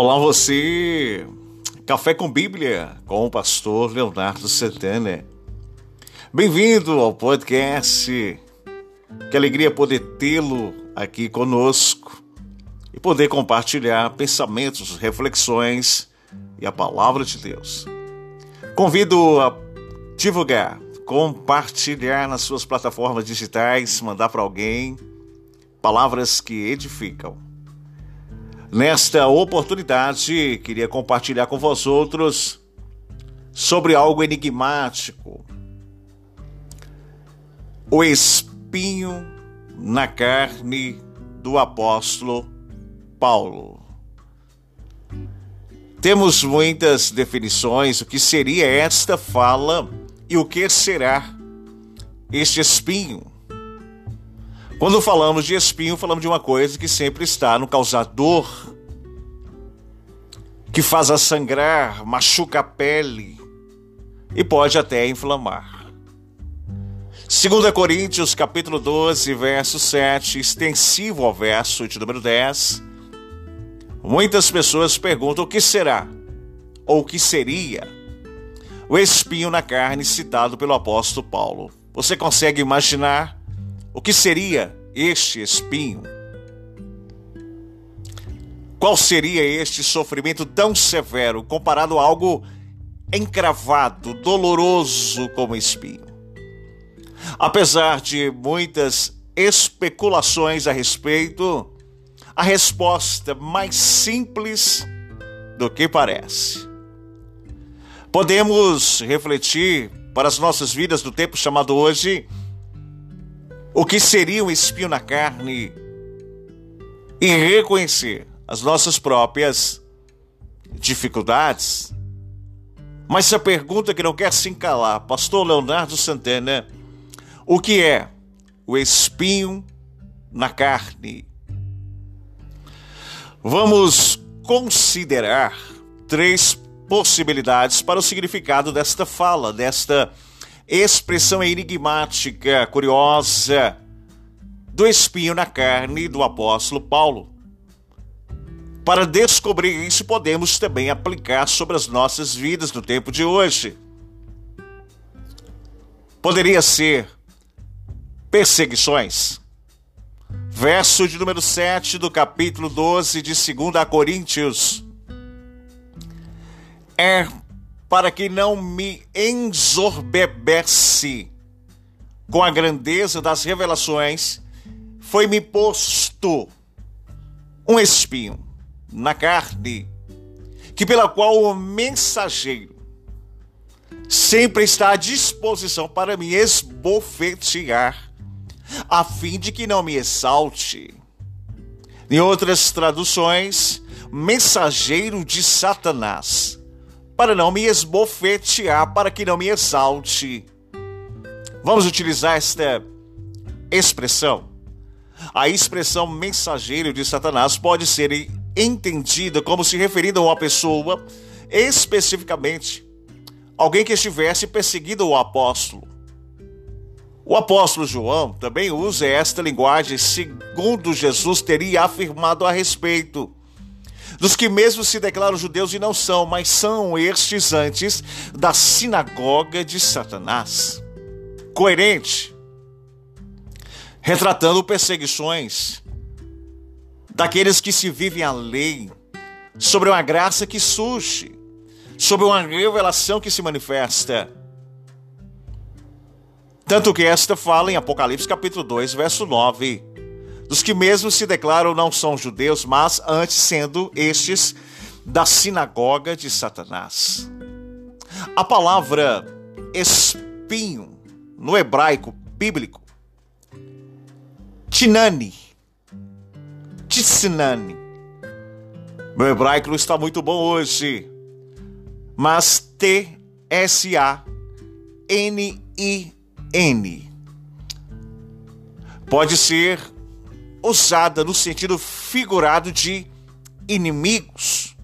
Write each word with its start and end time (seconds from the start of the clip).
Olá 0.00 0.16
você, 0.16 1.26
Café 1.84 2.14
com 2.14 2.30
Bíblia, 2.30 2.96
com 3.04 3.26
o 3.26 3.30
pastor 3.30 3.90
Leonardo 3.90 4.48
Santana. 4.48 5.24
Bem-vindo 6.32 6.92
ao 7.00 7.12
podcast. 7.12 8.38
Que 9.28 9.36
alegria 9.36 9.72
poder 9.72 9.98
tê-lo 10.16 10.72
aqui 10.94 11.28
conosco 11.28 12.22
e 12.94 13.00
poder 13.00 13.26
compartilhar 13.26 14.10
pensamentos, 14.10 14.96
reflexões 14.96 16.08
e 16.60 16.64
a 16.64 16.70
palavra 16.70 17.24
de 17.24 17.36
Deus. 17.36 17.84
Convido 18.76 19.40
a 19.40 19.58
divulgar, 20.16 20.78
compartilhar 21.04 22.28
nas 22.28 22.42
suas 22.42 22.64
plataformas 22.64 23.24
digitais, 23.24 24.00
mandar 24.00 24.28
para 24.28 24.42
alguém 24.42 24.96
palavras 25.82 26.40
que 26.40 26.54
edificam 26.68 27.47
Nesta 28.70 29.26
oportunidade, 29.26 30.60
queria 30.62 30.86
compartilhar 30.86 31.46
com 31.46 31.58
vós 31.58 31.86
outros 31.86 32.60
sobre 33.50 33.94
algo 33.94 34.22
enigmático. 34.22 35.42
O 37.90 38.04
espinho 38.04 39.26
na 39.78 40.06
carne 40.06 41.00
do 41.42 41.56
apóstolo 41.56 42.46
Paulo. 43.18 43.80
Temos 46.00 46.44
muitas 46.44 47.10
definições 47.10 48.02
o 48.02 48.06
que 48.06 48.20
seria 48.20 48.66
esta 48.66 49.16
fala 49.16 49.88
e 50.28 50.36
o 50.36 50.44
que 50.44 50.68
será 50.68 51.34
este 52.30 52.60
espinho. 52.60 53.37
Quando 54.78 55.00
falamos 55.00 55.44
de 55.44 55.56
espinho, 55.56 55.96
falamos 55.96 56.22
de 56.22 56.28
uma 56.28 56.38
coisa 56.38 56.78
que 56.78 56.86
sempre 56.86 57.24
está 57.24 57.58
no 57.58 57.66
causador, 57.66 58.46
que 60.72 60.82
faz 60.82 61.10
a 61.10 61.18
sangrar, 61.18 62.06
machuca 62.06 62.60
a 62.60 62.62
pele 62.62 63.36
e 64.36 64.44
pode 64.44 64.78
até 64.78 65.08
inflamar. 65.08 65.86
2 67.26 67.72
Coríntios 67.72 68.36
capítulo 68.36 68.78
12, 68.78 69.34
verso 69.34 69.80
7, 69.80 70.38
extensivo 70.38 71.24
ao 71.24 71.34
verso 71.34 71.88
de 71.88 71.98
número 71.98 72.20
10. 72.20 72.80
Muitas 74.00 74.48
pessoas 74.48 74.96
perguntam 74.96 75.42
o 75.42 75.48
que 75.48 75.60
será 75.60 76.06
ou 76.86 77.00
o 77.00 77.04
que 77.04 77.18
seria 77.18 77.82
o 78.88 78.96
espinho 78.96 79.50
na 79.50 79.60
carne 79.60 80.04
citado 80.04 80.56
pelo 80.56 80.72
apóstolo 80.72 81.26
Paulo. 81.26 81.70
Você 81.92 82.16
consegue 82.16 82.62
imaginar 82.62 83.37
o 83.98 84.00
que 84.00 84.12
seria 84.12 84.72
este 84.94 85.42
espinho? 85.42 86.04
Qual 88.78 88.96
seria 88.96 89.42
este 89.42 89.82
sofrimento 89.82 90.46
tão 90.46 90.72
severo 90.72 91.42
comparado 91.42 91.98
a 91.98 92.02
algo 92.04 92.44
encravado, 93.12 94.14
doloroso 94.14 95.28
como 95.30 95.56
espinho? 95.56 96.06
Apesar 97.40 98.00
de 98.00 98.30
muitas 98.30 99.20
especulações 99.34 100.68
a 100.68 100.72
respeito, 100.72 101.68
a 102.36 102.44
resposta 102.44 103.34
mais 103.34 103.74
simples 103.74 104.86
do 105.58 105.68
que 105.68 105.88
parece. 105.88 106.68
Podemos 108.12 109.00
refletir 109.00 109.90
para 110.14 110.28
as 110.28 110.38
nossas 110.38 110.72
vidas 110.72 111.02
do 111.02 111.10
tempo 111.10 111.36
chamado 111.36 111.74
hoje 111.74 112.28
o 113.78 113.86
que 113.86 114.00
seria 114.00 114.42
um 114.42 114.50
espinho 114.50 114.88
na 114.88 114.98
carne 114.98 115.72
e 117.20 117.26
reconhecer 117.28 118.26
as 118.44 118.60
nossas 118.60 118.98
próprias 118.98 119.80
dificuldades. 120.72 121.94
Mas 123.06 123.26
essa 123.26 123.38
pergunta 123.38 123.94
que 123.94 124.02
não 124.02 124.12
quer 124.12 124.32
se 124.32 124.48
encalar, 124.48 125.02
Pastor 125.02 125.46
Leonardo 125.46 125.96
Santana, 125.96 126.66
o 127.46 127.60
que 127.60 127.80
é 127.80 128.08
o 128.66 128.76
espinho 128.76 129.64
na 130.32 130.50
carne? 130.50 131.24
Vamos 133.40 134.20
considerar 134.42 135.56
três 136.08 136.60
possibilidades 136.88 137.80
para 137.80 138.00
o 138.00 138.02
significado 138.02 138.72
desta 138.72 139.06
fala, 139.06 139.52
desta 139.52 140.12
expressão 140.68 141.42
enigmática, 141.42 142.66
curiosa, 142.66 143.78
do 144.70 144.86
espinho 144.86 145.34
na 145.34 145.46
carne 145.46 146.06
do 146.06 146.22
apóstolo 146.22 146.80
Paulo. 146.80 147.32
Para 148.84 149.06
descobrir 149.06 149.86
isso, 149.86 150.04
podemos 150.04 150.58
também 150.58 150.90
aplicar 150.90 151.48
sobre 151.48 151.74
as 151.74 151.86
nossas 151.88 152.34
vidas 152.34 152.72
no 152.72 152.82
tempo 152.82 153.10
de 153.10 153.24
hoje. 153.24 153.76
Poderia 156.20 156.60
ser 156.60 157.08
perseguições. 158.30 159.40
Verso 160.50 161.08
de 161.08 161.18
número 161.18 161.40
7 161.40 161.96
do 161.98 162.10
capítulo 162.10 162.68
12 162.68 163.22
de 163.22 163.32
2 163.54 163.84
Coríntios. 163.88 164.84
É 166.96 167.26
para 167.88 168.10
que 168.10 168.28
não 168.28 168.60
me 168.60 169.02
ensorbebesse 169.14 171.30
com 172.30 172.42
a 172.42 172.50
grandeza 172.50 173.22
das 173.22 173.44
revelações, 173.44 174.42
foi-me 175.00 175.40
posto 175.40 176.46
um 177.66 177.80
espinho 177.80 178.38
na 178.92 179.14
carne, 179.14 179.88
que 180.76 180.84
pela 180.84 181.08
qual 181.08 181.42
o 181.42 181.54
mensageiro 181.54 182.76
sempre 184.06 184.64
está 184.64 184.90
à 184.90 184.96
disposição 184.96 185.88
para 185.88 186.14
me 186.16 186.34
esbofetear, 186.34 188.12
a 188.88 189.02
fim 189.02 189.38
de 189.38 189.50
que 189.50 189.66
não 189.66 189.82
me 189.82 189.96
exalte. 189.96 190.94
Em 192.10 192.20
outras 192.20 192.70
traduções, 192.70 193.82
mensageiro 194.10 195.24
de 195.24 195.42
Satanás 195.42 196.58
para 197.18 197.34
não 197.34 197.50
me 197.50 197.64
esbofetear, 197.64 198.94
para 198.94 199.10
que 199.10 199.24
não 199.24 199.36
me 199.36 199.48
exalte. 199.48 200.46
Vamos 201.64 201.84
utilizar 201.84 202.36
esta 202.36 202.80
expressão. 203.72 204.48
A 205.34 205.48
expressão 205.48 206.06
mensageiro 206.06 206.92
de 206.92 207.04
Satanás 207.04 207.58
pode 207.58 207.88
ser 207.88 208.30
entendida 208.56 209.42
como 209.42 209.64
se 209.64 209.76
referindo 209.76 210.20
a 210.20 210.26
uma 210.26 210.36
pessoa, 210.36 211.04
especificamente 211.50 212.86
alguém 213.56 213.84
que 213.84 213.94
estivesse 213.94 214.46
perseguindo 214.46 215.08
o 215.08 215.16
apóstolo. 215.16 215.88
O 217.24 217.34
apóstolo 217.34 217.84
João 217.84 218.32
também 218.32 218.70
usa 218.70 219.04
esta 219.04 219.42
linguagem, 219.42 219.98
segundo 219.98 220.94
Jesus 220.94 221.42
teria 221.42 221.82
afirmado 221.82 222.46
a 222.46 222.52
respeito 222.52 223.34
dos 224.18 224.34
que 224.34 224.48
mesmo 224.48 224.84
se 224.84 224.98
declaram 224.98 225.36
judeus 225.36 225.72
e 225.72 225.78
não 225.78 225.94
são, 225.94 226.26
mas 226.26 226.48
são 226.48 226.98
estes 226.98 227.52
antes 227.52 228.02
da 228.34 228.52
sinagoga 228.52 229.64
de 229.64 229.78
Satanás. 229.78 230.82
Coerente, 231.54 232.34
retratando 234.00 234.62
perseguições 234.64 235.82
daqueles 237.14 237.60
que 237.60 237.72
se 237.72 237.90
vivem 237.90 238.22
a 238.22 238.32
lei, 238.32 238.90
sobre 239.58 239.88
uma 239.88 240.02
graça 240.02 240.46
que 240.46 240.60
surge, 240.60 241.32
sobre 241.96 242.24
uma 242.24 242.40
revelação 242.40 243.20
que 243.20 243.30
se 243.30 243.42
manifesta. 243.42 244.30
Tanto 246.64 246.92
que 246.94 247.02
esta 247.02 247.34
fala 247.34 247.72
em 247.72 247.76
Apocalipse 247.76 248.28
capítulo 248.28 248.62
2, 248.62 248.94
verso 248.94 249.26
9 249.26 249.82
dos 250.48 250.62
que 250.62 250.72
mesmo 250.72 251.10
se 251.10 251.26
declaram 251.26 251.74
não 251.74 251.92
são 251.92 252.16
judeus, 252.16 252.64
mas 252.64 253.02
antes 253.06 253.36
sendo 253.36 253.92
estes 253.94 254.54
da 255.04 255.26
sinagoga 255.26 256.16
de 256.16 256.30
Satanás. 256.30 257.30
A 258.34 258.42
palavra 258.42 259.26
espinho 259.74 260.98
no 261.36 261.56
hebraico 261.56 262.12
bíblico, 262.12 262.80
tinani, 264.70 265.34
tissinani. 266.88 267.76
Meu 269.16 269.28
hebraico 269.28 269.68
não 269.68 269.76
está 269.76 269.98
muito 269.98 270.22
bom 270.22 270.42
hoje, 270.42 271.10
mas 272.16 272.58
T-S-A-N-I-N. 272.58 273.18
Pode 279.10 279.36
ser 279.36 279.80
usada 280.68 281.24
no 281.24 281.34
sentido 281.34 281.78
figurado 281.78 282.70
de 282.70 283.06
inimigos. 283.68 284.76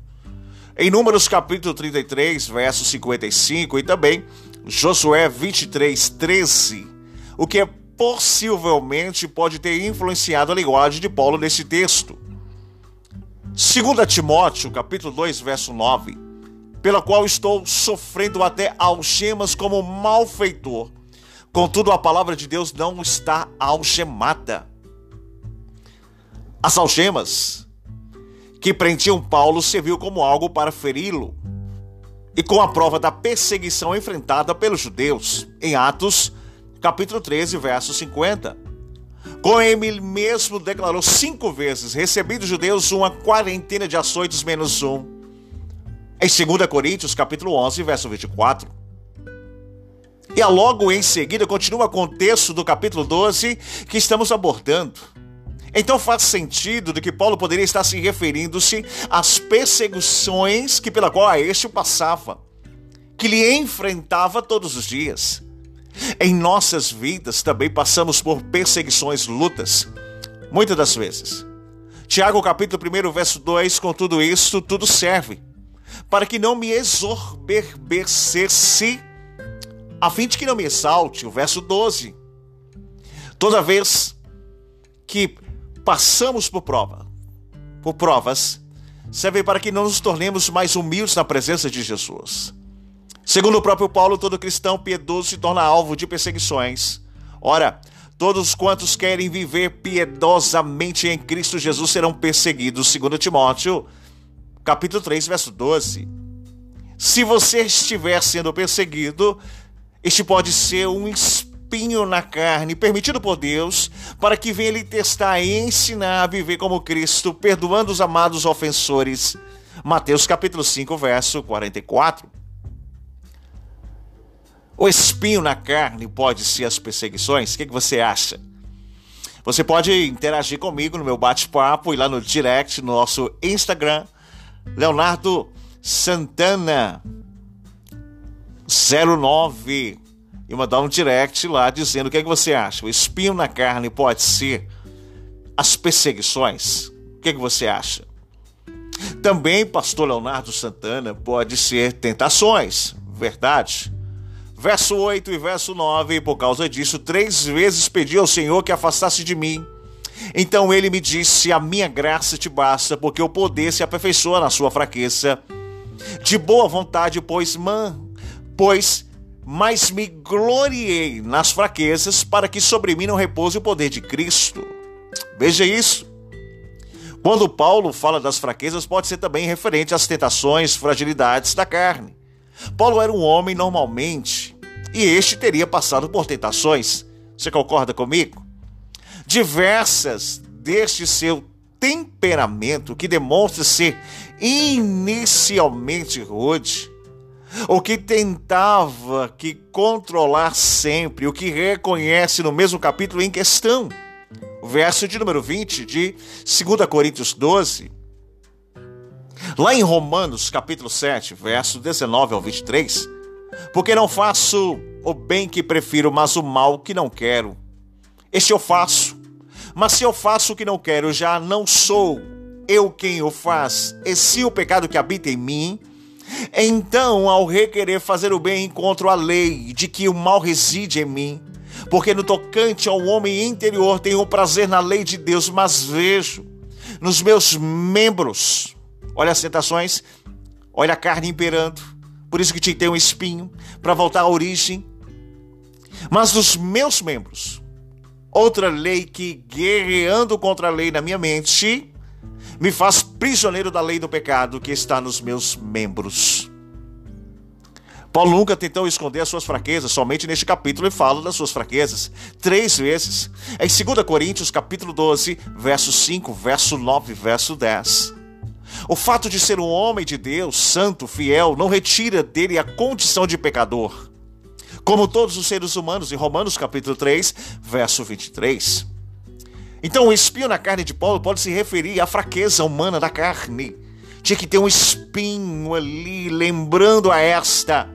Em 0.77 0.91
Números 0.91 1.29
capítulo 1.29 1.73
33, 1.73 2.49
verso 2.49 2.85
55 2.85 3.79
e 3.79 3.83
também 3.83 4.25
Josué 4.67 5.29
23, 5.29 6.09
13, 6.09 6.87
o 7.37 7.47
que 7.47 7.61
é 7.61 7.67
possivelmente 7.97 9.29
pode 9.29 9.59
ter 9.59 9.87
influenciado 9.87 10.51
a 10.51 10.55
linguagem 10.55 11.01
de 11.01 11.09
Paulo 11.09 11.39
nesse 11.39 11.65
texto. 11.65 12.19
2 13.45 14.13
Timóteo, 14.13 14.71
capítulo 14.71 15.15
2, 15.15 15.41
verso 15.41 15.73
9, 15.73 16.19
pela 16.83 17.01
qual 17.01 17.25
estou 17.25 17.65
sofrendo 17.65 18.43
até 18.43 18.75
algemas 18.79 19.55
como 19.55 19.81
malfeitor. 19.81 20.91
Contudo, 21.53 21.93
a 21.93 21.99
palavra 21.99 22.35
de 22.35 22.49
Deus 22.49 22.73
não 22.73 23.01
está 23.01 23.47
algemada. 23.61 24.74
As 26.65 26.79
algemas 26.79 27.69
que 28.59 28.73
prendiam 28.73 29.21
Paulo 29.21 29.61
serviu 29.61 29.99
como 29.99 30.23
algo 30.23 30.49
para 30.49 30.73
feri-lo. 30.73 31.35
E 32.35 32.43
com 32.43 32.59
a 32.63 32.69
prova 32.69 32.99
da 32.99 33.13
perseguição 33.13 33.95
enfrentada 33.95 34.55
pelos 34.55 34.81
judeus, 34.81 35.47
em 35.61 35.75
Atos, 35.75 36.33
capítulo 36.81 37.21
13, 37.21 37.59
verso 37.59 37.93
50. 37.93 38.57
Como 39.43 39.61
ele 39.61 40.01
mesmo 40.01 40.59
declarou 40.59 41.03
cinco 41.03 41.53
vezes, 41.53 41.93
recebi 41.93 42.39
dos 42.39 42.49
judeus 42.49 42.91
uma 42.93 43.11
quarentena 43.11 43.87
de 43.87 43.99
açoites 43.99 44.43
menos 44.43 44.83
um. 44.83 45.05
Em 46.19 46.47
2 46.47 46.67
Coríntios, 46.67 47.15
capítulo 47.15 47.53
11, 47.57 47.83
verso 47.83 48.09
24. 48.09 48.71
E 50.35 50.43
logo 50.43 50.91
em 50.91 51.03
seguida 51.03 51.47
continua 51.47 51.91
com 51.91 52.05
o 52.05 52.09
texto 52.09 52.55
do 52.55 52.65
capítulo 52.65 53.05
12 53.05 53.55
que 53.87 53.99
estamos 53.99 54.33
abordando. 54.33 54.99
Então 55.75 55.99
faz 55.99 56.23
sentido 56.23 56.93
de 56.93 57.01
que 57.01 57.11
Paulo 57.11 57.37
poderia 57.37 57.65
estar 57.65 57.83
se 57.85 58.01
referindo-se 58.01 58.85
às 59.11 59.39
perseguições 59.39 60.79
que 60.79 60.91
pela 60.91 61.11
qual 61.11 61.29
a 61.29 61.41
este 61.41 61.69
passava, 61.69 62.39
que 63.19 63.29
lhe 63.29 63.57
enfrentava 63.57 64.41
todos 64.41 64.77
os 64.77 64.87
dias. 64.87 65.43
Em 66.21 66.35
nossas 66.35 66.91
vidas 66.91 67.43
também 67.43 67.71
passamos 67.71 68.21
por 68.21 68.43
perseguições, 68.43 69.27
lutas, 69.27 69.89
muitas 70.51 70.77
das 70.77 70.95
vezes. 70.95 71.47
Tiago 72.07 72.43
capítulo 72.43 72.83
1, 73.09 73.13
verso 73.13 73.39
2, 73.39 73.79
com 73.79 73.93
tudo 73.93 74.23
isso, 74.23 74.61
tudo 74.61 74.87
serve 74.87 75.41
para 76.09 76.25
que 76.27 76.39
não 76.39 76.55
me 76.55 76.71
exorberbecesse, 76.71 79.01
a 80.01 80.09
fim 80.11 80.29
de 80.29 80.39
que 80.39 80.47
não 80.47 80.57
me 80.57 80.65
exalte, 80.65 81.27
o 81.27 81.31
verso 81.31 81.61
12. 81.61 82.17
Toda 83.39 83.63
vez 83.63 84.17
que 85.07 85.37
passamos 85.85 86.49
por 86.49 86.63
prova, 86.63 87.07
por 87.83 87.95
provas, 87.95 88.61
serve 89.13 89.43
para 89.43 89.61
que 89.61 89.71
não 89.71 89.85
nos 89.85 90.01
tornemos 90.01 90.49
mais 90.49 90.75
humildes 90.75 91.15
na 91.15 91.25
presença 91.25 91.71
de 91.71 91.83
Jesus. 91.83 92.55
Segundo 93.25 93.59
o 93.59 93.63
próprio 93.63 93.89
Paulo, 93.89 94.19
todo 94.19 94.39
cristão 94.39 94.79
piedoso 94.79 95.29
se 95.29 95.39
torna 95.39 95.63
alvo 95.63 95.97
de 95.97 96.07
perseguições. 96.07 97.01
Ora, 97.41 97.81
todos 98.17 98.55
quantos 98.55 98.97
querem 98.97 99.29
viver 99.29 99.83
piedosamente 99.83 101.09
em 101.09 101.19
Cristo 101.19 101.59
Jesus 101.59 101.91
serão 101.91 102.13
perseguidos, 102.13 102.89
segundo 102.89 103.19
Timóteo, 103.19 103.87
capítulo 104.63 105.03
3, 105.03 105.27
verso 105.27 105.51
12. 105.51 106.09
Se 106.97 107.25
você 107.25 107.63
estiver 107.63 108.23
sendo 108.23 108.53
perseguido, 108.53 109.39
este 110.03 110.23
pode 110.23 110.53
ser 110.53 110.87
um 110.87 111.09
espinho 111.75 112.07
na 112.07 112.23
carne, 112.23 112.77
permitido 112.77 113.21
por 113.21 113.37
Deus, 113.37 113.91
para 114.21 114.37
que 114.37 114.53
venha 114.53 114.71
lhe 114.71 114.85
testar 114.85 115.41
e 115.41 115.59
ensinar 115.59 116.23
a 116.23 116.27
viver 116.27 116.57
como 116.57 116.81
Cristo, 116.81 117.35
perdoando 117.35 117.91
os 117.91 118.01
amados 118.01 118.47
ofensores. 118.47 119.37
Mateus 119.83 120.25
capítulo 120.25 120.63
5, 120.63 120.97
verso 120.97 121.43
44. 121.43 122.31
O 124.77 124.89
espinho 124.89 125.43
na 125.43 125.57
carne 125.57 126.07
pode 126.07 126.45
ser 126.45 126.65
as 126.65 126.79
perseguições? 126.79 127.55
O 127.55 127.59
que, 127.59 127.67
que 127.67 127.73
você 127.73 128.01
acha? 128.01 128.41
Você 129.45 129.65
pode 129.65 130.07
interagir 130.07 130.59
comigo 130.59 130.97
no 130.97 131.05
meu 131.05 131.17
bate-papo 131.17 131.93
e 131.93 131.97
lá 131.97 132.09
no 132.09 132.21
direct, 132.21 132.81
no 132.81 132.93
nosso 132.93 133.31
Instagram, 133.43 134.07
Leonardo 134.77 135.49
Santana 135.83 137.03
09 138.67 140.04
e 140.49 140.55
mandar 140.55 140.81
um 140.81 140.89
direct 140.89 141.47
lá 141.49 141.71
dizendo 141.71 142.07
o 142.07 142.11
que, 142.11 142.19
é 142.19 142.23
que 142.23 142.29
você 142.29 142.55
acha. 142.55 142.85
O 142.85 142.89
espinho 142.89 143.35
na 143.35 143.49
carne 143.49 143.89
pode 143.89 144.23
ser 144.23 144.69
as 145.57 145.77
perseguições? 145.77 146.89
O 147.17 147.21
que, 147.21 147.31
é 147.31 147.33
que 147.33 147.39
você 147.39 147.67
acha? 147.67 148.05
Também, 149.23 149.65
pastor 149.65 150.09
Leonardo 150.09 150.53
Santana, 150.53 151.15
pode 151.15 151.57
ser 151.57 151.95
tentações, 151.95 152.95
verdade? 153.15 153.93
Verso 154.57 154.97
8 154.97 155.33
e 155.33 155.39
verso 155.39 155.75
9, 155.75 156.21
por 156.21 156.37
causa 156.37 156.69
disso, 156.69 156.99
três 156.99 157.45
vezes 157.45 157.89
pedi 157.89 158.17
ao 158.17 158.27
Senhor 158.27 158.63
que 158.63 158.73
afastasse 158.73 159.25
de 159.25 159.35
mim. 159.35 159.65
Então 160.35 160.73
ele 160.73 160.91
me 160.91 161.01
disse: 161.01 161.53
A 161.53 161.59
minha 161.59 161.89
graça 161.89 162.39
te 162.39 162.49
basta, 162.49 162.97
porque 162.97 163.21
o 163.21 163.29
poder 163.29 163.73
se 163.73 163.83
aperfeiçoa 163.83 164.41
na 164.41 164.51
sua 164.51 164.71
fraqueza. 164.71 165.39
De 166.23 166.39
boa 166.39 166.69
vontade, 166.69 167.21
pois, 167.21 167.57
man, 167.57 168.01
pois, 168.57 169.07
mas 169.45 169.91
me 169.91 170.07
gloriei 170.07 171.21
nas 171.21 171.51
fraquezas, 171.51 172.25
para 172.25 172.49
que 172.49 172.61
sobre 172.61 172.95
mim 172.97 173.07
não 173.07 173.17
repouse 173.17 173.59
o 173.59 173.61
poder 173.61 173.89
de 173.89 174.01
Cristo. 174.01 174.67
Veja 175.39 175.65
isso. 175.65 176.07
Quando 177.23 177.49
Paulo 177.49 177.93
fala 177.93 178.21
das 178.21 178.39
fraquezas, 178.39 178.87
pode 178.87 179.07
ser 179.07 179.17
também 179.17 179.47
referente 179.47 179.95
às 179.95 180.07
tentações, 180.07 180.77
fragilidades 180.77 181.55
da 181.55 181.65
carne. 181.65 182.17
Paulo 182.77 183.01
era 183.01 183.13
um 183.13 183.21
homem 183.21 183.55
normalmente 183.55 184.55
e 184.93 185.03
este 185.03 185.37
teria 185.37 185.67
passado 185.67 186.09
por 186.09 186.27
tentações. 186.27 187.05
Você 187.37 187.51
concorda 187.51 187.93
comigo? 187.93 188.47
Diversas 189.27 190.39
deste 190.39 191.07
seu 191.07 191.45
temperamento 191.81 192.95
que 192.95 193.09
demonstra 193.09 193.65
ser 193.65 193.99
inicialmente 194.41 196.21
rude, 196.23 196.91
o 197.69 197.81
que 197.81 197.97
tentava 197.97 199.33
que 199.37 199.55
controlar 199.55 200.55
sempre, 200.55 201.27
o 201.27 201.33
que 201.33 201.51
reconhece 201.51 202.43
no 202.43 202.53
mesmo 202.53 202.79
capítulo 202.79 203.23
em 203.23 203.31
questão. 203.31 203.89
O 204.63 204.67
verso 204.67 205.07
de 205.07 205.19
número 205.19 205.43
20 205.43 205.85
de 205.85 206.15
2 206.45 206.87
Coríntios 206.89 207.35
12. 207.35 207.91
Lá 209.59 209.75
em 209.75 209.83
Romanos, 209.83 210.49
capítulo 210.49 210.89
7, 210.89 211.35
verso 211.35 211.79
19 211.79 212.35
ao 212.35 212.41
23, 212.41 213.09
porque 213.73 213.95
não 213.95 214.09
faço 214.09 214.79
o 215.05 215.13
bem 215.13 215.49
que 215.49 215.63
prefiro, 215.63 216.11
mas 216.11 216.35
o 216.37 216.43
mal 216.43 216.79
que 216.79 216.95
não 216.95 217.11
quero. 217.11 217.57
Este 218.33 218.53
eu 218.53 218.59
faço. 218.59 219.17
Mas 219.75 219.93
se 219.93 220.05
eu 220.05 220.13
faço 220.13 220.53
o 220.53 220.57
que 220.57 220.65
não 220.65 220.79
quero, 220.79 221.13
já 221.13 221.39
não 221.39 221.67
sou 221.67 222.21
eu 222.67 222.91
quem 222.91 223.21
o 223.23 223.31
faz, 223.31 223.95
e 224.05 224.17
sim 224.17 224.45
o 224.45 224.51
pecado 224.51 224.89
que 224.89 224.97
habita 224.97 225.29
em 225.29 225.37
mim. 225.37 225.79
Então, 226.53 227.29
ao 227.29 227.45
requerer 227.47 228.01
fazer 228.01 228.33
o 228.33 228.39
bem, 228.39 228.65
encontro 228.65 229.09
a 229.09 229.15
lei 229.15 229.73
de 229.73 229.89
que 229.89 230.09
o 230.09 230.15
mal 230.15 230.39
reside 230.39 231.01
em 231.01 231.05
mim. 231.05 231.41
Porque 231.91 232.15
no 232.15 232.23
tocante 232.23 232.89
ao 232.89 232.99
homem 233.05 233.45
interior 233.45 233.99
tenho 233.99 234.25
prazer 234.27 234.69
na 234.69 234.81
lei 234.81 235.05
de 235.05 235.17
Deus, 235.17 235.51
mas 235.51 235.85
vejo 235.85 236.47
nos 237.01 237.21
meus 237.21 237.57
membros, 237.57 238.77
olha 239.15 239.33
as 239.33 239.41
tentações, 239.41 240.03
olha 240.73 240.95
a 240.95 240.97
carne 240.97 241.29
imperando, 241.29 241.83
por 242.31 242.41
isso 242.41 242.53
que 242.53 242.61
te 242.61 242.75
tem 242.75 242.89
um 242.89 242.97
espinho, 242.97 243.51
para 243.83 243.95
voltar 243.95 244.21
à 244.21 244.29
origem. 244.29 244.85
Mas 246.11 246.33
dos 246.33 246.57
meus 246.57 247.03
membros, 247.03 247.63
outra 248.31 248.69
lei 248.69 249.05
que, 249.05 249.35
guerreando 249.47 250.39
contra 250.39 250.69
a 250.69 250.71
lei 250.71 250.91
na 250.91 251.01
minha 251.01 251.19
mente, 251.19 251.94
me 252.61 252.71
faz 252.71 253.03
prisioneiro 253.03 253.71
da 253.71 253.81
lei 253.81 253.99
do 253.99 254.09
pecado 254.09 254.61
que 254.61 254.73
está 254.73 255.01
nos 255.01 255.21
meus 255.21 255.57
membros. 255.57 256.51
Paulo 258.13 258.31
nunca 258.31 258.57
tentou 258.57 258.87
esconder 258.87 259.21
as 259.21 259.29
suas 259.29 259.43
fraquezas, 259.43 259.91
somente 259.91 260.25
neste 260.25 260.47
capítulo 260.47 260.87
ele 260.87 260.95
fala 260.95 261.21
das 261.21 261.35
suas 261.35 261.51
fraquezas, 261.51 262.13
três 262.41 262.79
vezes. 262.79 263.29
Em 263.59 263.85
2 263.85 264.07
Coríntios, 264.07 264.53
capítulo 264.53 264.93
12, 264.93 265.37
verso 265.57 265.91
5, 265.91 266.33
verso 266.33 266.79
9, 266.79 267.13
verso 267.13 267.57
10. 267.57 268.15
O 268.89 268.95
fato 268.95 269.29
de 269.29 269.41
ser 269.41 269.59
um 269.59 269.69
homem 269.69 270.05
de 270.05 270.17
Deus, 270.17 270.57
santo, 270.57 271.09
fiel, 271.09 271.57
não 271.57 271.67
retira 271.67 272.23
dele 272.23 272.57
a 272.57 272.63
condição 272.63 273.27
de 273.27 273.37
pecador. 273.37 274.09
Como 274.85 275.09
todos 275.09 275.37
os 275.37 275.49
seres 275.49 275.75
humanos, 275.75 276.13
em 276.13 276.17
Romanos 276.17 276.57
capítulo 276.57 276.95
3, 276.95 277.35
verso 277.63 278.05
23. 278.05 278.94
Então, 279.87 280.09
o 280.09 280.13
espinho 280.15 280.49
na 280.49 280.57
carne 280.57 280.83
de 280.83 280.95
Paulo 280.95 281.21
pode 281.21 281.41
se 281.41 281.51
referir 281.51 282.01
à 282.01 282.07
fraqueza 282.07 282.65
humana 282.65 282.99
da 282.99 283.11
carne. 283.11 283.77
Tinha 284.23 284.35
que 284.35 284.47
ter 284.47 284.57
um 284.57 284.67
espinho 284.67 285.75
ali, 285.75 286.31
lembrando 286.31 287.13
a 287.13 287.21
esta, 287.21 287.87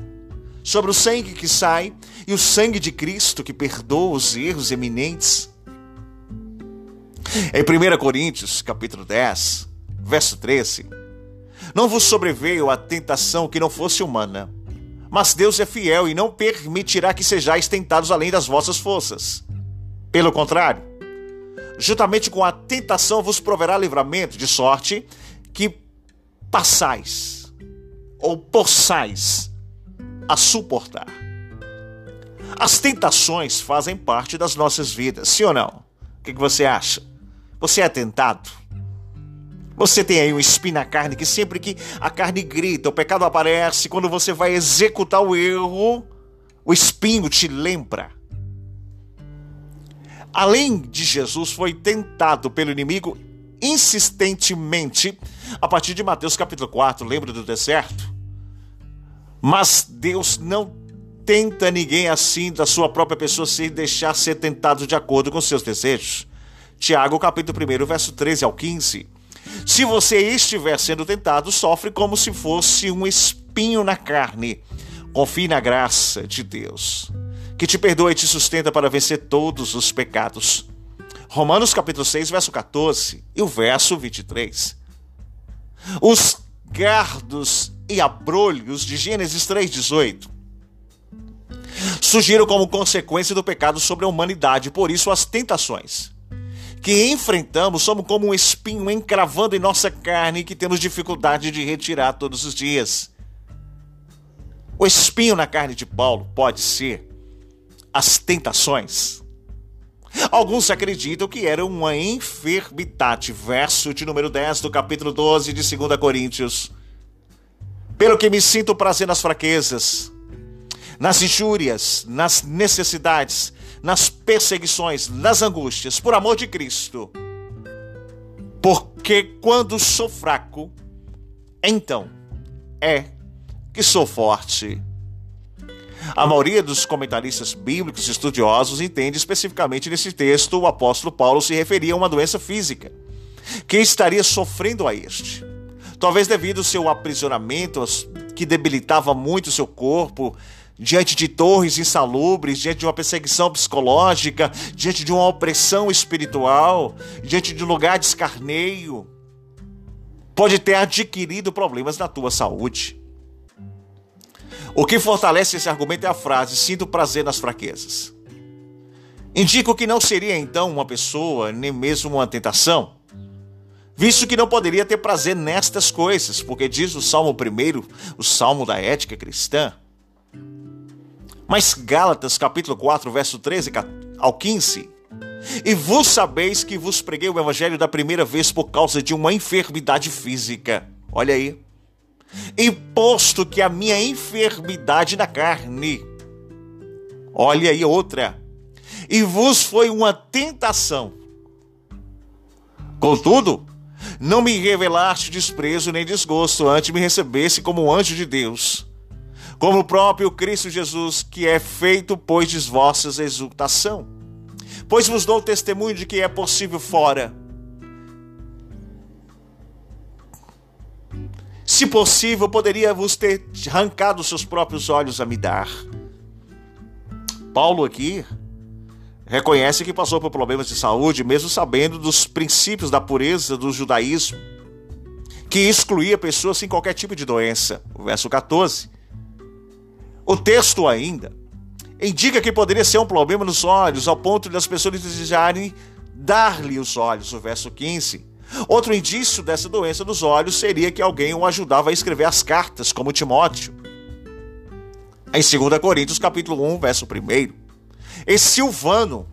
sobre 0.63 0.91
o 0.91 0.93
sangue 0.93 1.34
que 1.34 1.48
sai 1.48 1.91
e 2.27 2.34
o 2.34 2.38
sangue 2.38 2.79
de 2.79 2.91
Cristo 2.91 3.43
que 3.43 3.51
perdoa 3.51 4.15
os 4.15 4.38
erros 4.38 4.72
eminentes. 4.72 5.50
Em 7.51 7.63
1 7.63 7.98
Coríntios, 7.98 8.62
capítulo 8.62 9.03
10, 9.03 9.67
Verso 10.00 10.38
13: 10.38 10.86
Não 11.74 11.89
vos 11.89 12.03
sobreveio 12.03 12.69
a 12.69 12.77
tentação 12.77 13.48
que 13.48 13.60
não 13.60 13.69
fosse 13.69 14.03
humana, 14.03 14.48
mas 15.10 15.34
Deus 15.34 15.60
é 15.60 15.65
fiel 15.65 16.08
e 16.08 16.13
não 16.13 16.31
permitirá 16.31 17.15
que 17.15 17.24
sejais 17.24 17.67
tentados 17.67 18.12
além 18.12 18.29
das 18.29 18.46
vossas 18.46 18.77
forças. 18.77 19.43
Pelo 20.12 20.31
contrário, 20.31 20.88
juntamente 21.79 22.29
com 22.29 22.43
a 22.43 22.51
tentação 22.51 23.24
vos 23.24 23.39
proverá 23.39 23.77
livramento, 23.77 24.38
de 24.38 24.45
sorte 24.45 25.07
que 25.53 25.79
passais 26.51 27.51
ou 28.19 28.38
possais 28.38 29.50
a 30.27 30.36
suportar. 30.36 31.07
As 32.59 32.79
tentações 32.79 33.62
fazem 33.62 33.95
parte 33.95 34.38
das 34.38 34.55
nossas 34.55 34.91
vidas, 34.91 35.29
sim 35.29 35.43
ou 35.43 35.53
não? 35.53 35.83
O 36.19 36.24
que, 36.24 36.33
você 36.33 36.65
acha? 36.65 37.01
Você 37.59 37.81
é 37.81 37.88
tentado? 37.88 38.50
Você 39.77 40.03
tem 40.03 40.19
aí 40.19 40.33
um 40.33 40.39
espinho 40.39 40.74
na 40.74 40.83
carne 40.83 41.15
que 41.15 41.25
sempre 41.25 41.57
que 41.59 41.77
a 42.01 42.09
carne 42.09 42.41
grita, 42.41 42.89
o 42.89 42.91
pecado 42.91 43.24
aparece, 43.24 43.88
quando 43.88 44.09
você 44.09 44.33
vai 44.33 44.51
executar 44.51 45.21
o 45.21 45.33
erro, 45.36 46.05
o 46.65 46.74
espinho 46.74 47.29
te 47.29 47.48
lembra. 47.48 48.18
Além 50.33 50.79
de 50.79 51.03
Jesus, 51.03 51.51
foi 51.51 51.74
tentado 51.74 52.50
pelo 52.50 52.71
inimigo 52.71 53.17
insistentemente 53.62 55.17
a 55.62 55.67
partir 55.67 55.93
de 55.93 56.03
Mateus 56.03 56.38
capítulo 56.38 56.69
4, 56.69 57.05
lembra 57.07 57.33
do 57.33 57.43
deserto? 57.43 58.13
Mas 59.41 59.86
Deus 59.89 60.38
não 60.38 60.74
tenta 61.25 61.71
ninguém 61.71 62.07
assim 62.07 62.51
da 62.51 62.65
sua 62.65 62.89
própria 62.89 63.17
pessoa 63.17 63.45
se 63.45 63.69
deixar 63.69 64.15
ser 64.15 64.36
tentado 64.36 64.86
de 64.86 64.95
acordo 64.95 65.31
com 65.31 65.41
seus 65.41 65.62
desejos. 65.62 66.27
Tiago 66.77 67.19
capítulo 67.19 67.57
1, 67.59 67.86
verso 67.86 68.12
13 68.13 68.45
ao 68.45 68.53
15. 68.53 69.07
Se 69.65 69.86
você 69.86 70.17
estiver 70.29 70.79
sendo 70.79 71.05
tentado, 71.05 71.51
sofre 71.51 71.91
como 71.91 72.15
se 72.15 72.31
fosse 72.33 72.89
um 72.91 73.05
espinho 73.05 73.83
na 73.83 73.95
carne. 73.95 74.62
Confie 75.13 75.48
na 75.48 75.59
graça 75.59 76.25
de 76.27 76.43
Deus, 76.43 77.12
que 77.59 77.67
te 77.67 77.77
perdoa 77.77 78.13
e 78.13 78.15
te 78.15 78.25
sustenta 78.25 78.71
para 78.71 78.89
vencer 78.89 79.17
todos 79.27 79.75
os 79.75 79.91
pecados. 79.91 80.65
Romanos 81.27 81.73
capítulo 81.73 82.05
6, 82.05 82.29
verso 82.29 82.53
14 82.53 83.21
e 83.35 83.41
o 83.41 83.47
verso 83.47 83.97
23. 83.97 84.77
Os 86.01 86.37
gardos 86.71 87.73
e 87.89 87.99
abrolhos 87.99 88.85
de 88.85 88.95
Gênesis 88.95 89.45
3,18 89.45 90.29
surgiram 92.01 92.47
como 92.47 92.65
consequência 92.65 93.35
do 93.35 93.43
pecado 93.43 93.77
sobre 93.77 94.05
a 94.05 94.07
humanidade, 94.07 94.71
por 94.71 94.89
isso 94.89 95.11
as 95.11 95.25
tentações 95.25 96.13
que 96.81 97.11
enfrentamos 97.11 97.83
somos 97.83 98.07
como 98.07 98.27
um 98.27 98.33
espinho 98.33 98.89
encravando 98.89 99.53
em 99.53 99.59
nossa 99.59 99.91
carne 99.91 100.45
que 100.45 100.55
temos 100.55 100.79
dificuldade 100.79 101.51
de 101.51 101.65
retirar 101.65 102.13
todos 102.13 102.45
os 102.45 102.55
dias. 102.55 103.11
O 104.77 104.87
espinho 104.87 105.35
na 105.35 105.45
carne 105.45 105.75
de 105.75 105.85
Paulo 105.85 106.25
pode 106.33 106.61
ser 106.61 107.08
as 107.93 108.17
tentações. 108.17 109.22
Alguns 110.31 110.69
acreditam 110.72 111.27
que 111.27 111.46
era 111.46 111.65
uma 111.65 111.96
enfermidade, 111.96 113.31
verso 113.31 113.93
de 113.93 114.05
número 114.05 114.29
10 114.29 114.62
do 114.62 114.72
capítulo 114.72 115.12
12 115.12 115.53
de 115.53 115.77
2 115.77 115.98
Coríntios. 115.98 116.72
Pelo 117.98 118.17
que 118.17 118.29
me 118.29 118.41
sinto 118.41 118.75
prazer 118.75 119.08
nas 119.08 119.22
fraquezas, 119.22 120.12
nas 121.00 121.22
injúrias, 121.22 122.05
nas 122.08 122.43
necessidades, 122.43 123.53
nas 123.84 124.10
perseguições, 124.10 125.08
nas 125.10 125.41
angústias, 125.41 126.00
por 126.00 126.13
amor 126.13 126.36
de 126.36 126.48
Cristo. 126.48 127.12
Porque 128.62 129.38
quando 129.41 129.79
sou 129.79 130.10
fraco, 130.10 130.72
então 131.63 132.10
é 132.81 133.05
que 133.74 133.84
sou 133.84 134.05
forte. 134.05 134.81
A 136.15 136.25
maioria 136.25 136.63
dos 136.63 136.85
comentaristas 136.85 137.53
bíblicos 137.53 138.07
estudiosos 138.07 138.81
entende 138.81 139.17
especificamente 139.17 139.89
nesse 139.89 140.11
texto 140.11 140.59
o 140.59 140.67
apóstolo 140.67 141.11
Paulo 141.11 141.41
se 141.41 141.53
referia 141.53 141.93
a 141.93 141.97
uma 141.97 142.09
doença 142.09 142.39
física 142.39 142.91
que 143.67 143.77
estaria 143.77 144.23
sofrendo 144.23 144.87
a 144.87 144.93
este. 144.93 145.43
Talvez 145.99 146.27
devido 146.27 146.59
ao 146.59 146.63
seu 146.63 146.87
aprisionamento 146.87 147.83
que 148.35 148.45
debilitava 148.45 149.13
muito 149.13 149.47
o 149.47 149.51
seu 149.51 149.67
corpo, 149.67 150.35
diante 150.77 151.15
de 151.15 151.27
torres 151.27 151.77
insalubres, 151.77 152.57
diante 152.57 152.79
de 152.79 152.85
uma 152.85 152.93
perseguição 152.93 153.51
psicológica, 153.51 154.49
diante 154.73 155.03
de 155.03 155.11
uma 155.11 155.27
opressão 155.27 155.91
espiritual, 155.91 156.95
diante 157.21 157.53
de 157.53 157.63
um 157.63 157.67
lugar 157.67 157.99
de 157.99 158.05
escarneio, 158.05 159.05
pode 160.33 160.57
ter 160.57 160.75
adquirido 160.75 161.51
problemas 161.51 161.97
na 161.97 162.07
tua 162.07 162.31
saúde. 162.31 162.98
O 164.75 164.85
que 164.85 164.99
fortalece 164.99 165.57
esse 165.57 165.69
argumento 165.69 166.05
é 166.05 166.07
a 166.07 166.13
frase: 166.13 166.55
sinto 166.55 166.88
prazer 166.88 167.23
nas 167.23 167.39
fraquezas. 167.39 168.13
Indico 169.35 169.75
que 169.75 169.88
não 169.88 170.01
seria 170.01 170.38
então 170.38 170.71
uma 170.71 170.85
pessoa, 170.85 171.51
nem 171.51 171.71
mesmo 171.71 172.15
uma 172.15 172.27
tentação, 172.27 172.95
visto 173.95 174.25
que 174.25 174.35
não 174.35 174.47
poderia 174.47 174.83
ter 174.83 174.97
prazer 174.97 175.35
nestas 175.35 175.91
coisas, 175.91 176.41
porque 176.41 176.67
diz 176.67 176.95
o 176.95 177.01
Salmo 177.01 177.31
1, 177.31 178.15
o 178.17 178.23
Salmo 178.23 178.65
da 178.65 178.79
ética 178.79 179.15
cristã, 179.15 179.73
mas 181.47 181.73
Gálatas 181.73 182.38
capítulo 182.38 182.75
4, 182.75 183.11
verso 183.11 183.39
13 183.39 183.71
ao 184.17 184.33
15. 184.33 184.89
E 185.63 185.73
vos 185.73 186.07
sabeis 186.07 186.63
que 186.63 186.77
vos 186.77 187.01
preguei 187.01 187.29
o 187.29 187.39
evangelho 187.39 187.77
da 187.77 187.88
primeira 187.88 188.25
vez 188.25 188.51
por 188.51 188.65
causa 188.65 189.01
de 189.01 189.13
uma 189.13 189.33
enfermidade 189.33 190.09
física. 190.09 190.88
Olha 191.11 191.33
aí. 191.33 191.59
E 192.57 192.71
posto 192.71 193.45
que 193.45 193.62
a 193.62 193.69
minha 193.69 194.01
enfermidade 194.01 195.15
na 195.17 195.27
carne. 195.27 196.03
Olha 197.33 197.71
aí 197.71 197.83
outra. 197.83 198.41
E 199.09 199.24
vos 199.24 199.63
foi 199.63 199.89
uma 199.89 200.13
tentação. 200.13 201.13
Contudo, 203.00 203.65
não 204.19 204.41
me 204.41 204.57
revelaste 204.57 205.31
desprezo 205.31 205.91
nem 205.91 206.05
desgosto, 206.05 206.67
antes 206.67 206.91
me 206.91 207.00
recebesse 207.00 207.62
como 207.62 207.83
um 207.83 207.91
anjo 207.91 208.15
de 208.15 208.25
Deus 208.25 208.89
como 209.59 209.79
o 209.79 209.83
próprio 209.83 210.31
Cristo 210.31 210.69
Jesus, 210.69 211.21
que 211.21 211.45
é 211.45 211.59
feito, 211.59 212.15
pois, 212.15 212.50
de 212.50 212.57
vossas 212.59 213.19
exultação. 213.19 214.07
Pois 214.88 215.07
vos 215.07 215.25
dou 215.25 215.41
testemunho 215.41 215.93
de 215.93 216.05
que 216.05 216.21
é 216.21 216.27
possível 216.29 216.79
fora. 216.79 217.33
Se 221.79 221.88
possível, 221.88 222.50
poderia 222.50 222.93
vos 222.93 223.15
ter 223.15 223.41
arrancado 223.69 224.21
seus 224.21 224.43
próprios 224.43 224.89
olhos 224.89 225.21
a 225.21 225.25
me 225.25 225.38
dar. 225.38 225.69
Paulo 227.53 227.86
aqui 227.86 228.25
reconhece 229.25 229.86
que 229.86 229.93
passou 229.93 230.19
por 230.19 230.29
problemas 230.29 230.67
de 230.67 230.75
saúde, 230.75 231.24
mesmo 231.24 231.48
sabendo 231.48 231.98
dos 231.98 232.27
princípios 232.27 232.91
da 232.91 233.00
pureza 233.00 233.55
do 233.55 233.71
judaísmo, 233.71 234.38
que 235.50 235.69
excluía 235.69 236.17
pessoas 236.17 236.57
sem 236.57 236.67
qualquer 236.67 236.93
tipo 236.93 237.15
de 237.15 237.24
doença. 237.24 237.81
O 237.95 238.03
verso 238.03 238.27
14. 238.27 238.89
O 240.25 240.36
texto 240.36 240.86
ainda 240.86 241.31
indica 242.01 242.41
que 242.41 242.51
poderia 242.51 242.83
ser 242.83 242.98
um 242.98 243.05
problema 243.05 243.45
nos 243.45 243.63
olhos, 243.63 244.05
ao 244.05 244.17
ponto 244.17 244.50
de 244.50 244.57
as 244.57 244.67
pessoas 244.67 245.01
desejarem 245.01 245.74
dar-lhe 246.13 246.77
os 246.77 246.98
olhos, 246.98 247.31
o 247.31 247.39
verso 247.39 247.71
15. 247.71 248.27
Outro 248.67 248.93
indício 248.93 249.43
dessa 249.43 249.69
doença 249.69 250.03
nos 250.03 250.23
olhos 250.23 250.59
seria 250.59 250.91
que 250.91 251.01
alguém 251.01 251.33
o 251.33 251.45
ajudava 251.45 251.89
a 251.89 251.93
escrever 251.93 252.25
as 252.25 252.41
cartas, 252.41 252.91
como 252.91 253.11
Timóteo. 253.11 253.73
Em 255.33 255.41
2 255.41 255.79
Coríntios, 255.79 256.17
capítulo 256.17 256.63
1, 256.75 256.79
verso 256.79 257.05
1. 257.05 257.53
E 258.25 258.37
Silvano, 258.37 259.27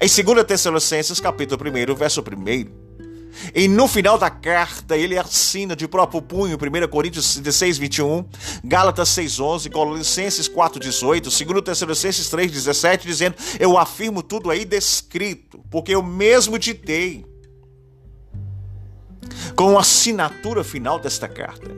em 0.00 0.24
2 0.24 0.44
Tessalonicenses, 0.44 1.18
capítulo 1.18 1.62
1, 1.62 1.94
verso 1.94 2.20
1. 2.20 2.82
E 3.54 3.66
no 3.66 3.88
final 3.88 4.18
da 4.18 4.28
carta, 4.28 4.96
ele 4.96 5.18
assina 5.18 5.74
de 5.74 5.88
próprio 5.88 6.20
punho 6.20 6.56
1 6.56 6.88
Coríntios 6.88 7.38
16, 7.38 7.78
21, 7.78 8.26
Gálatas 8.62 9.08
6, 9.08 9.40
11, 9.40 9.70
Colossenses 9.70 10.48
4, 10.48 10.78
18, 10.78 11.30
2 11.30 11.62
Tessalonicenses 11.62 12.28
3, 12.28 12.52
17, 12.52 13.06
dizendo: 13.06 13.36
Eu 13.58 13.78
afirmo 13.78 14.22
tudo 14.22 14.50
aí 14.50 14.66
descrito, 14.66 15.60
porque 15.70 15.94
eu 15.94 16.02
mesmo 16.02 16.58
ditei 16.58 17.31
com 19.54 19.76
a 19.76 19.80
assinatura 19.80 20.64
final 20.64 20.98
desta 20.98 21.28
carta. 21.28 21.70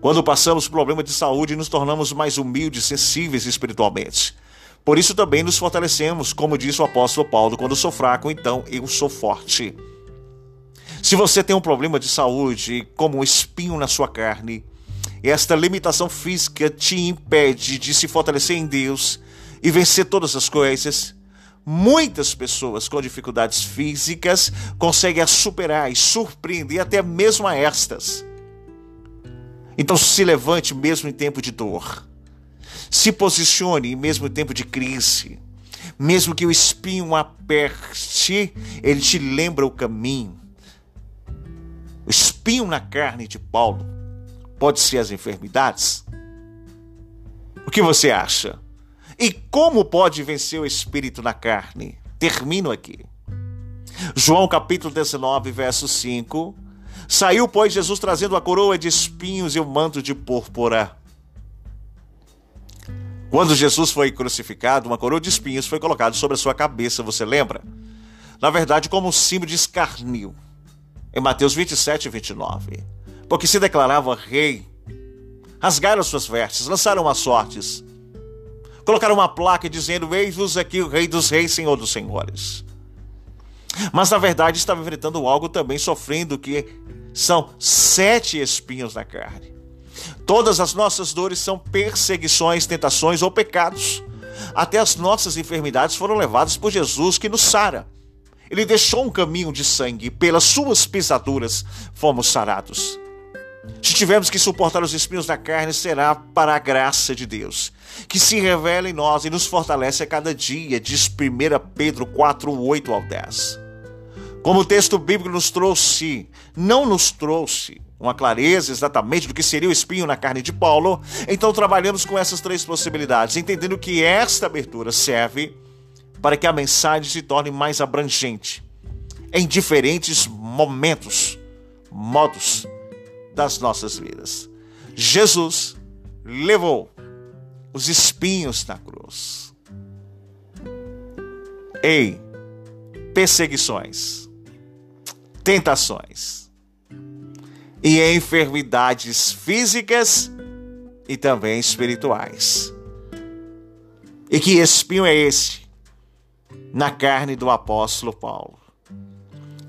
Quando 0.00 0.22
passamos 0.22 0.68
problema 0.68 1.02
de 1.02 1.12
saúde, 1.12 1.56
nos 1.56 1.68
tornamos 1.68 2.12
mais 2.12 2.38
humildes, 2.38 2.84
sensíveis 2.84 3.44
espiritualmente. 3.44 4.36
Por 4.84 4.98
isso 4.98 5.16
também 5.16 5.42
nos 5.42 5.58
fortalecemos, 5.58 6.32
como 6.32 6.56
disse 6.56 6.80
o 6.80 6.84
apóstolo 6.84 7.28
Paulo: 7.28 7.56
quando 7.56 7.74
sou 7.74 7.90
fraco, 7.90 8.30
então 8.30 8.62
eu 8.68 8.86
sou 8.86 9.08
forte. 9.08 9.74
Se 11.02 11.16
você 11.16 11.42
tem 11.42 11.56
um 11.56 11.60
problema 11.60 11.98
de 11.98 12.08
saúde, 12.08 12.86
como 12.94 13.18
um 13.18 13.24
espinho 13.24 13.76
na 13.78 13.88
sua 13.88 14.06
carne, 14.06 14.64
esta 15.24 15.56
limitação 15.56 16.08
física 16.08 16.70
te 16.70 17.00
impede 17.00 17.78
de 17.78 17.92
se 17.92 18.06
fortalecer 18.06 18.56
em 18.56 18.64
Deus 18.64 19.18
e 19.60 19.72
vencer 19.72 20.04
todas 20.04 20.36
as 20.36 20.48
coisas, 20.48 21.15
muitas 21.66 22.34
pessoas 22.34 22.88
com 22.88 23.02
dificuldades 23.02 23.62
físicas 23.62 24.52
conseguem 24.78 25.26
superar 25.26 25.90
e 25.90 25.96
surpreender 25.96 26.80
até 26.80 27.02
mesmo 27.02 27.46
a 27.46 27.56
estas. 27.56 28.24
Então 29.76 29.96
se 29.96 30.24
levante 30.24 30.74
mesmo 30.74 31.08
em 31.08 31.12
tempo 31.12 31.42
de 31.42 31.50
dor. 31.50 32.06
Se 32.90 33.10
posicione 33.10 33.96
mesmo 33.96 34.26
em 34.26 34.30
tempo 34.30 34.54
de 34.54 34.64
crise. 34.64 35.38
Mesmo 35.98 36.34
que 36.34 36.46
o 36.46 36.50
espinho 36.50 37.14
aperte, 37.14 38.52
ele 38.82 39.00
te 39.00 39.18
lembra 39.18 39.66
o 39.66 39.70
caminho 39.70 40.46
espinho 42.46 42.64
na 42.64 42.78
carne 42.78 43.26
de 43.26 43.40
Paulo 43.40 43.84
pode 44.56 44.78
ser 44.78 44.98
as 44.98 45.10
enfermidades? 45.10 46.04
O 47.66 47.70
que 47.72 47.82
você 47.82 48.12
acha? 48.12 48.56
E 49.18 49.32
como 49.32 49.84
pode 49.84 50.22
vencer 50.22 50.60
o 50.60 50.66
espírito 50.66 51.22
na 51.22 51.32
carne? 51.32 51.98
Termino 52.18 52.70
aqui. 52.70 53.04
João 54.14 54.46
capítulo 54.46 54.92
19, 54.92 55.50
verso 55.50 55.88
5. 55.88 56.54
Saiu, 57.08 57.48
pois, 57.48 57.72
Jesus 57.72 57.98
trazendo 57.98 58.36
a 58.36 58.40
coroa 58.40 58.76
de 58.76 58.88
espinhos 58.88 59.56
e 59.56 59.60
o 59.60 59.64
manto 59.64 60.02
de 60.02 60.14
púrpura. 60.14 60.96
Quando 63.30 63.54
Jesus 63.54 63.90
foi 63.90 64.12
crucificado, 64.12 64.88
uma 64.88 64.98
coroa 64.98 65.20
de 65.20 65.28
espinhos 65.28 65.66
foi 65.66 65.80
colocada 65.80 66.14
sobre 66.14 66.34
a 66.34 66.38
sua 66.38 66.54
cabeça, 66.54 67.02
você 67.02 67.24
lembra? 67.24 67.62
Na 68.40 68.50
verdade, 68.50 68.88
como 68.88 69.08
um 69.08 69.12
símbolo 69.12 69.48
de 69.48 69.54
escarnio. 69.54 70.34
Em 71.12 71.20
Mateus 71.20 71.54
27 71.54 72.06
e 72.06 72.10
29. 72.10 72.84
Porque 73.28 73.46
se 73.46 73.58
declarava 73.58 74.14
rei. 74.14 74.66
Rasgaram 75.58 76.02
suas 76.02 76.26
vestes, 76.26 76.66
lançaram 76.66 77.08
as 77.08 77.18
sortes. 77.18 77.82
Colocaram 78.86 79.16
uma 79.16 79.28
placa 79.28 79.68
dizendo: 79.68 80.14
Eis-vos 80.14 80.56
aqui 80.56 80.80
o 80.80 80.88
Rei 80.88 81.08
dos 81.08 81.28
Reis, 81.28 81.52
Senhor 81.52 81.76
dos 81.76 81.90
Senhores. 81.90 82.64
Mas 83.92 84.10
na 84.10 84.16
verdade 84.16 84.56
estava 84.56 84.80
enfrentando 84.80 85.26
algo 85.26 85.48
também 85.48 85.76
sofrendo, 85.76 86.38
que 86.38 86.64
são 87.12 87.50
sete 87.58 88.40
espinhos 88.40 88.94
na 88.94 89.04
carne. 89.04 89.54
Todas 90.24 90.60
as 90.60 90.72
nossas 90.72 91.12
dores 91.12 91.38
são 91.40 91.58
perseguições, 91.58 92.64
tentações 92.64 93.22
ou 93.22 93.30
pecados. 93.30 94.02
Até 94.54 94.78
as 94.78 94.96
nossas 94.96 95.36
enfermidades 95.36 95.96
foram 95.96 96.14
levadas 96.14 96.56
por 96.56 96.70
Jesus, 96.70 97.18
que 97.18 97.28
nos 97.28 97.42
sara. 97.42 97.88
Ele 98.48 98.64
deixou 98.64 99.04
um 99.04 99.10
caminho 99.10 99.52
de 99.52 99.64
sangue, 99.64 100.10
pelas 100.10 100.44
suas 100.44 100.86
pisaduras 100.86 101.64
fomos 101.92 102.28
sarados. 102.28 102.98
Se 103.82 103.94
tivermos 103.94 104.30
que 104.30 104.38
suportar 104.38 104.82
os 104.82 104.94
espinhos 104.94 105.26
da 105.26 105.36
carne, 105.36 105.72
será 105.72 106.14
para 106.14 106.54
a 106.54 106.58
graça 106.58 107.14
de 107.14 107.26
Deus, 107.26 107.72
que 108.08 108.18
se 108.18 108.40
revela 108.40 108.88
em 108.88 108.92
nós 108.92 109.24
e 109.24 109.30
nos 109.30 109.46
fortalece 109.46 110.02
a 110.02 110.06
cada 110.06 110.34
dia, 110.34 110.80
diz 110.80 111.08
1 111.08 111.68
Pedro 111.74 112.06
4, 112.06 112.52
8 112.52 112.92
ao 112.92 113.02
10. 113.02 113.58
Como 114.42 114.60
o 114.60 114.64
texto 114.64 114.98
bíblico 114.98 115.28
nos 115.28 115.50
trouxe, 115.50 116.28
não 116.56 116.86
nos 116.86 117.10
trouxe 117.10 117.80
uma 117.98 118.14
clareza 118.14 118.70
exatamente 118.70 119.26
do 119.26 119.34
que 119.34 119.42
seria 119.42 119.68
o 119.68 119.72
espinho 119.72 120.06
na 120.06 120.16
carne 120.16 120.42
de 120.42 120.52
Paulo, 120.52 121.00
então 121.26 121.52
trabalhamos 121.52 122.04
com 122.04 122.18
essas 122.18 122.40
três 122.40 122.64
possibilidades, 122.64 123.36
entendendo 123.36 123.78
que 123.78 124.02
esta 124.02 124.46
abertura 124.46 124.92
serve 124.92 125.56
para 126.20 126.36
que 126.36 126.46
a 126.46 126.52
mensagem 126.52 127.10
se 127.10 127.22
torne 127.22 127.50
mais 127.50 127.80
abrangente 127.80 128.62
em 129.32 129.46
diferentes 129.46 130.26
momentos, 130.26 131.38
modos 131.90 132.66
das 133.34 133.58
nossas 133.58 133.98
vidas. 133.98 134.48
Jesus 134.94 135.76
levou 136.24 136.90
os 137.72 137.88
espinhos 137.88 138.64
na 138.66 138.78
cruz. 138.78 139.54
Ei, 141.82 142.20
perseguições 143.14 144.26
tentações 145.46 146.50
e 147.80 148.02
enfermidades 148.16 149.30
físicas 149.30 150.28
e 151.08 151.16
também 151.16 151.60
espirituais. 151.60 152.74
E 154.28 154.40
que 154.40 154.58
espinho 154.58 155.06
é 155.06 155.14
esse 155.14 155.60
na 156.74 156.90
carne 156.90 157.36
do 157.36 157.48
apóstolo 157.48 158.12
Paulo? 158.12 158.58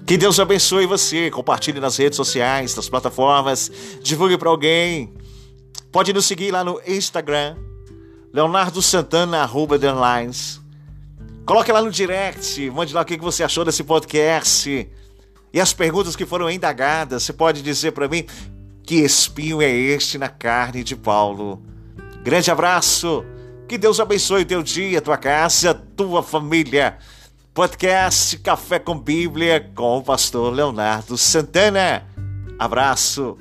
Que 0.04 0.18
Deus 0.18 0.40
abençoe 0.40 0.88
você. 0.88 1.30
Compartilhe 1.30 1.80
nas 1.80 1.98
redes 1.98 2.18
sociais, 2.18 2.76
nas 2.76 2.90
plataformas, 2.90 3.72
divulgue 4.02 4.36
para 4.36 4.50
alguém. 4.50 5.14
Pode 5.92 6.12
nos 6.12 6.26
seguir 6.26 6.50
lá 6.50 6.64
no 6.64 6.82
Instagram, 6.88 7.56
Leonardo 8.38 8.84
Santana, 8.84 9.40
arroba 9.40 9.80
The 9.80 9.92
Lines. 9.92 10.62
Coloque 11.44 11.72
lá 11.72 11.82
no 11.82 11.90
direct, 11.90 12.70
mande 12.70 12.94
lá 12.94 13.02
o 13.02 13.06
que 13.06 13.18
você 13.18 13.44
achou 13.44 13.66
desse 13.66 13.84
podcast. 13.84 14.88
E 15.52 15.60
as 15.60 15.74
perguntas 15.74 16.16
que 16.16 16.24
foram 16.24 16.48
indagadas, 16.48 17.24
você 17.24 17.34
pode 17.34 17.64
dizer 17.64 17.94
para 17.94 18.08
mim 18.08 18.28
que 18.84 18.98
espinho 18.98 19.60
é 19.60 19.72
este 19.72 20.20
na 20.20 20.30
carne 20.30 20.84
de 20.84 20.96
Paulo? 20.96 21.64
Grande 22.22 22.52
abraço, 22.52 23.26
que 23.68 23.76
Deus 23.76 24.00
abençoe 24.00 24.44
o 24.44 24.46
teu 24.46 24.62
dia, 24.62 25.02
tua 25.02 25.18
casa, 25.18 25.74
tua 25.74 26.22
família. 26.22 27.00
Podcast 27.56 28.38
Café 28.38 28.78
com 28.78 29.00
Bíblia 29.00 29.72
com 29.74 29.98
o 29.98 30.04
pastor 30.04 30.54
Leonardo 30.54 31.18
Santana. 31.18 32.06
Abraço. 32.60 33.36